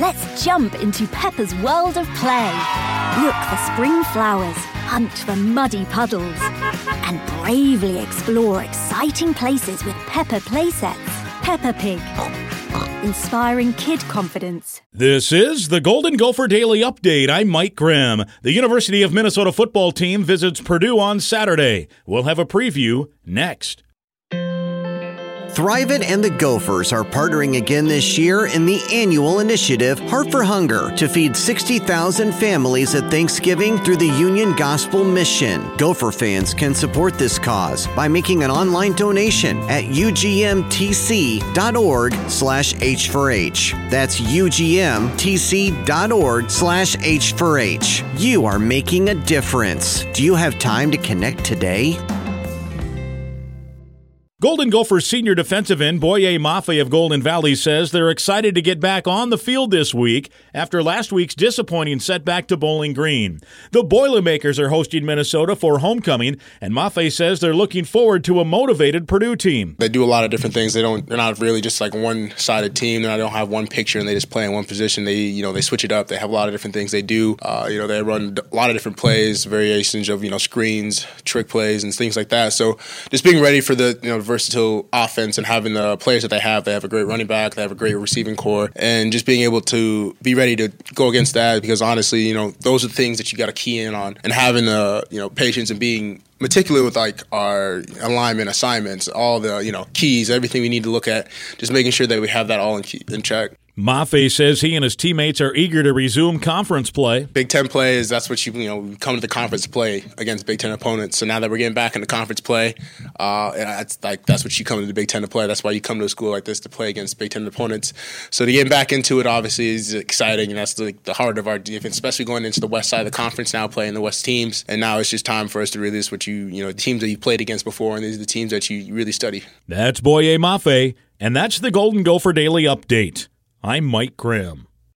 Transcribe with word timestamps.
Let's 0.00 0.42
jump 0.44 0.74
into 0.82 1.06
Peppa's 1.06 1.54
world 1.56 1.96
of 1.96 2.08
play. 2.16 2.52
Look 3.22 3.34
for 3.48 3.56
spring 3.72 4.02
flowers, 4.12 4.56
hunt 4.56 5.12
for 5.12 5.36
muddy 5.36 5.84
puddles, 5.84 6.36
and 7.06 7.24
bravely 7.40 8.00
explore 8.00 8.64
exciting 8.64 9.32
places 9.34 9.84
with 9.84 9.94
Peppa 10.08 10.40
playsets. 10.40 10.96
Peppa 11.42 11.72
Pig. 11.74 12.00
Inspiring 13.04 13.72
kid 13.74 14.00
confidence. 14.08 14.82
This 14.92 15.30
is 15.30 15.68
the 15.68 15.80
Golden 15.80 16.16
Gopher 16.16 16.48
Daily 16.48 16.80
Update. 16.80 17.30
I'm 17.30 17.48
Mike 17.48 17.76
Grimm. 17.76 18.24
The 18.42 18.52
University 18.52 19.02
of 19.02 19.12
Minnesota 19.12 19.52
football 19.52 19.92
team 19.92 20.24
visits 20.24 20.60
Purdue 20.60 20.98
on 20.98 21.20
Saturday. 21.20 21.86
We'll 22.04 22.24
have 22.24 22.40
a 22.40 22.44
preview 22.44 23.10
next. 23.24 23.83
Thrivent 25.54 26.04
and 26.04 26.22
the 26.24 26.30
Gophers 26.30 26.92
are 26.92 27.04
partnering 27.04 27.56
again 27.56 27.86
this 27.86 28.18
year 28.18 28.46
in 28.46 28.66
the 28.66 28.82
annual 28.92 29.38
initiative 29.38 30.00
Heart 30.00 30.32
for 30.32 30.42
Hunger 30.42 30.90
to 30.96 31.08
feed 31.08 31.36
60,000 31.36 32.32
families 32.32 32.96
at 32.96 33.08
Thanksgiving 33.08 33.78
through 33.78 33.98
the 33.98 34.08
Union 34.08 34.56
Gospel 34.56 35.04
Mission. 35.04 35.64
Gopher 35.76 36.10
fans 36.10 36.54
can 36.54 36.74
support 36.74 37.20
this 37.20 37.38
cause 37.38 37.86
by 37.94 38.08
making 38.08 38.42
an 38.42 38.50
online 38.50 38.94
donation 38.94 39.58
at 39.70 39.84
ugmtc.org 39.84 40.44
slash 42.28 42.74
H4H. 42.74 43.90
That's 43.90 44.20
ugmtc.org 44.20 44.50
slash 46.50 46.96
H4H. 46.96 48.20
You 48.20 48.44
are 48.44 48.58
making 48.58 49.08
a 49.08 49.14
difference. 49.14 50.04
Do 50.14 50.24
you 50.24 50.34
have 50.34 50.58
time 50.58 50.90
to 50.90 50.98
connect 50.98 51.44
today? 51.44 51.96
Golden 54.44 54.68
Gophers 54.68 55.06
senior 55.06 55.34
defensive 55.34 55.80
end 55.80 56.02
Boye 56.02 56.36
Mafe 56.36 56.78
of 56.78 56.90
Golden 56.90 57.22
Valley 57.22 57.54
says 57.54 57.92
they're 57.92 58.10
excited 58.10 58.54
to 58.54 58.60
get 58.60 58.78
back 58.78 59.08
on 59.08 59.30
the 59.30 59.38
field 59.38 59.70
this 59.70 59.94
week 59.94 60.30
after 60.52 60.82
last 60.82 61.10
week's 61.10 61.34
disappointing 61.34 61.98
setback 61.98 62.46
to 62.48 62.58
Bowling 62.58 62.92
Green. 62.92 63.40
The 63.70 63.82
Boilermakers 63.82 64.60
are 64.60 64.68
hosting 64.68 65.06
Minnesota 65.06 65.56
for 65.56 65.78
homecoming, 65.78 66.36
and 66.60 66.74
Mafe 66.74 67.10
says 67.10 67.40
they're 67.40 67.54
looking 67.54 67.86
forward 67.86 68.22
to 68.24 68.38
a 68.38 68.44
motivated 68.44 69.08
Purdue 69.08 69.34
team. 69.34 69.76
They 69.78 69.88
do 69.88 70.04
a 70.04 70.12
lot 70.12 70.24
of 70.24 70.30
different 70.30 70.52
things. 70.52 70.74
They 70.74 70.82
don't. 70.82 71.08
They're 71.08 71.16
not 71.16 71.38
really 71.38 71.62
just 71.62 71.80
like 71.80 71.94
one-sided 71.94 72.76
team. 72.76 73.00
They 73.00 73.16
don't 73.16 73.32
have 73.32 73.48
one 73.48 73.66
picture 73.66 73.98
and 73.98 74.06
they 74.06 74.12
just 74.12 74.28
play 74.28 74.44
in 74.44 74.52
one 74.52 74.64
position. 74.64 75.04
They 75.04 75.20
you 75.20 75.42
know 75.42 75.54
they 75.54 75.62
switch 75.62 75.84
it 75.84 75.90
up. 75.90 76.08
They 76.08 76.18
have 76.18 76.28
a 76.28 76.34
lot 76.34 76.48
of 76.48 76.52
different 76.52 76.74
things 76.74 76.92
they 76.92 77.00
do. 77.00 77.38
Uh, 77.40 77.68
you 77.70 77.78
know 77.78 77.86
they 77.86 78.02
run 78.02 78.36
a 78.52 78.54
lot 78.54 78.68
of 78.68 78.76
different 78.76 78.98
plays, 78.98 79.46
variations 79.46 80.10
of 80.10 80.22
you 80.22 80.28
know 80.28 80.36
screens, 80.36 81.06
trick 81.24 81.48
plays, 81.48 81.82
and 81.82 81.94
things 81.94 82.14
like 82.14 82.28
that. 82.28 82.52
So 82.52 82.76
just 83.08 83.24
being 83.24 83.42
ready 83.42 83.62
for 83.62 83.74
the 83.74 83.98
you 84.02 84.10
know 84.10 84.33
versatile 84.34 84.88
offense 84.92 85.38
and 85.38 85.46
having 85.46 85.74
the 85.74 85.96
players 85.98 86.22
that 86.22 86.28
they 86.28 86.40
have. 86.40 86.64
They 86.64 86.72
have 86.72 86.82
a 86.82 86.88
great 86.88 87.04
running 87.04 87.28
back. 87.28 87.54
They 87.54 87.62
have 87.62 87.70
a 87.70 87.76
great 87.76 87.94
receiving 87.94 88.34
corps, 88.34 88.70
and 88.74 89.12
just 89.12 89.26
being 89.26 89.42
able 89.42 89.60
to 89.60 90.16
be 90.22 90.34
ready 90.34 90.56
to 90.56 90.68
go 90.94 91.08
against 91.08 91.34
that. 91.34 91.62
Because 91.62 91.80
honestly, 91.80 92.22
you 92.26 92.34
know, 92.34 92.50
those 92.60 92.84
are 92.84 92.88
the 92.88 92.94
things 92.94 93.18
that 93.18 93.30
you 93.30 93.38
got 93.38 93.46
to 93.46 93.52
key 93.52 93.78
in 93.78 93.94
on, 93.94 94.18
and 94.24 94.32
having 94.32 94.64
the 94.64 95.04
you 95.10 95.20
know 95.20 95.30
patience 95.30 95.70
and 95.70 95.78
being 95.78 96.20
meticulous 96.40 96.82
with 96.82 96.96
like 96.96 97.22
our 97.30 97.84
alignment 98.00 98.50
assignments, 98.50 99.06
all 99.06 99.38
the 99.38 99.58
you 99.58 99.70
know 99.70 99.86
keys, 99.94 100.30
everything 100.30 100.62
we 100.62 100.68
need 100.68 100.82
to 100.82 100.90
look 100.90 101.06
at, 101.06 101.28
just 101.58 101.72
making 101.72 101.92
sure 101.92 102.08
that 102.08 102.20
we 102.20 102.28
have 102.28 102.48
that 102.48 102.58
all 102.58 102.76
in, 102.76 102.82
key, 102.82 103.02
in 103.08 103.22
check. 103.22 103.52
Mafe 103.76 104.30
says 104.30 104.60
he 104.60 104.76
and 104.76 104.84
his 104.84 104.94
teammates 104.94 105.40
are 105.40 105.52
eager 105.52 105.82
to 105.82 105.92
resume 105.92 106.38
conference 106.38 106.92
play. 106.92 107.24
Big 107.24 107.48
Ten 107.48 107.66
play 107.66 107.96
is 107.96 108.08
that's 108.08 108.30
what 108.30 108.46
you 108.46 108.52
you 108.52 108.68
know 108.68 108.94
come 109.00 109.16
to 109.16 109.20
the 109.20 109.26
conference 109.26 109.64
to 109.64 109.68
play 109.68 110.04
against 110.16 110.46
Big 110.46 110.60
Ten 110.60 110.70
opponents. 110.70 111.18
So 111.18 111.26
now 111.26 111.40
that 111.40 111.50
we're 111.50 111.56
getting 111.56 111.74
back 111.74 111.96
into 111.96 112.06
conference 112.06 112.40
play, 112.40 112.76
uh, 113.18 113.50
that's 113.50 113.98
like 114.04 114.26
that's 114.26 114.44
what 114.44 114.56
you 114.60 114.64
come 114.64 114.78
to 114.78 114.86
the 114.86 114.94
Big 114.94 115.08
Ten 115.08 115.22
to 115.22 115.28
play. 115.28 115.48
That's 115.48 115.64
why 115.64 115.72
you 115.72 115.80
come 115.80 115.98
to 115.98 116.04
a 116.04 116.08
school 116.08 116.30
like 116.30 116.44
this 116.44 116.60
to 116.60 116.68
play 116.68 116.88
against 116.88 117.18
Big 117.18 117.32
Ten 117.32 117.44
opponents. 117.48 117.92
So 118.30 118.46
to 118.46 118.52
get 118.52 118.70
back 118.70 118.92
into 118.92 119.18
it 119.18 119.26
obviously 119.26 119.70
is 119.70 119.92
exciting, 119.92 120.50
and 120.50 120.58
that's 120.58 120.74
the, 120.74 120.94
the 121.02 121.14
heart 121.14 121.36
of 121.38 121.48
our 121.48 121.58
defense, 121.58 121.94
especially 121.94 122.26
going 122.26 122.44
into 122.44 122.60
the 122.60 122.68
west 122.68 122.90
side 122.90 123.00
of 123.00 123.06
the 123.06 123.16
conference 123.16 123.52
now, 123.52 123.66
playing 123.66 123.94
the 123.94 124.00
West 124.00 124.24
teams. 124.24 124.64
And 124.68 124.80
now 124.80 125.00
it's 125.00 125.10
just 125.10 125.26
time 125.26 125.48
for 125.48 125.60
us 125.60 125.70
to 125.70 125.80
release 125.80 126.12
what 126.12 126.28
you 126.28 126.46
you 126.46 126.62
know 126.62 126.70
the 126.70 126.80
teams 126.80 127.00
that 127.00 127.08
you 127.08 127.18
played 127.18 127.40
against 127.40 127.64
before, 127.64 127.96
and 127.96 128.04
these 128.04 128.14
are 128.14 128.20
the 128.20 128.24
teams 128.24 128.52
that 128.52 128.70
you 128.70 128.94
really 128.94 129.10
study. 129.10 129.42
That's 129.66 129.98
Boye 129.98 130.38
Mafe, 130.38 130.94
and 131.18 131.34
that's 131.34 131.58
the 131.58 131.72
Golden 131.72 132.04
Gopher 132.04 132.32
Daily 132.32 132.62
Update. 132.62 133.26
I'm 133.66 133.86
Mike 133.86 134.18
Grimm. 134.18 134.66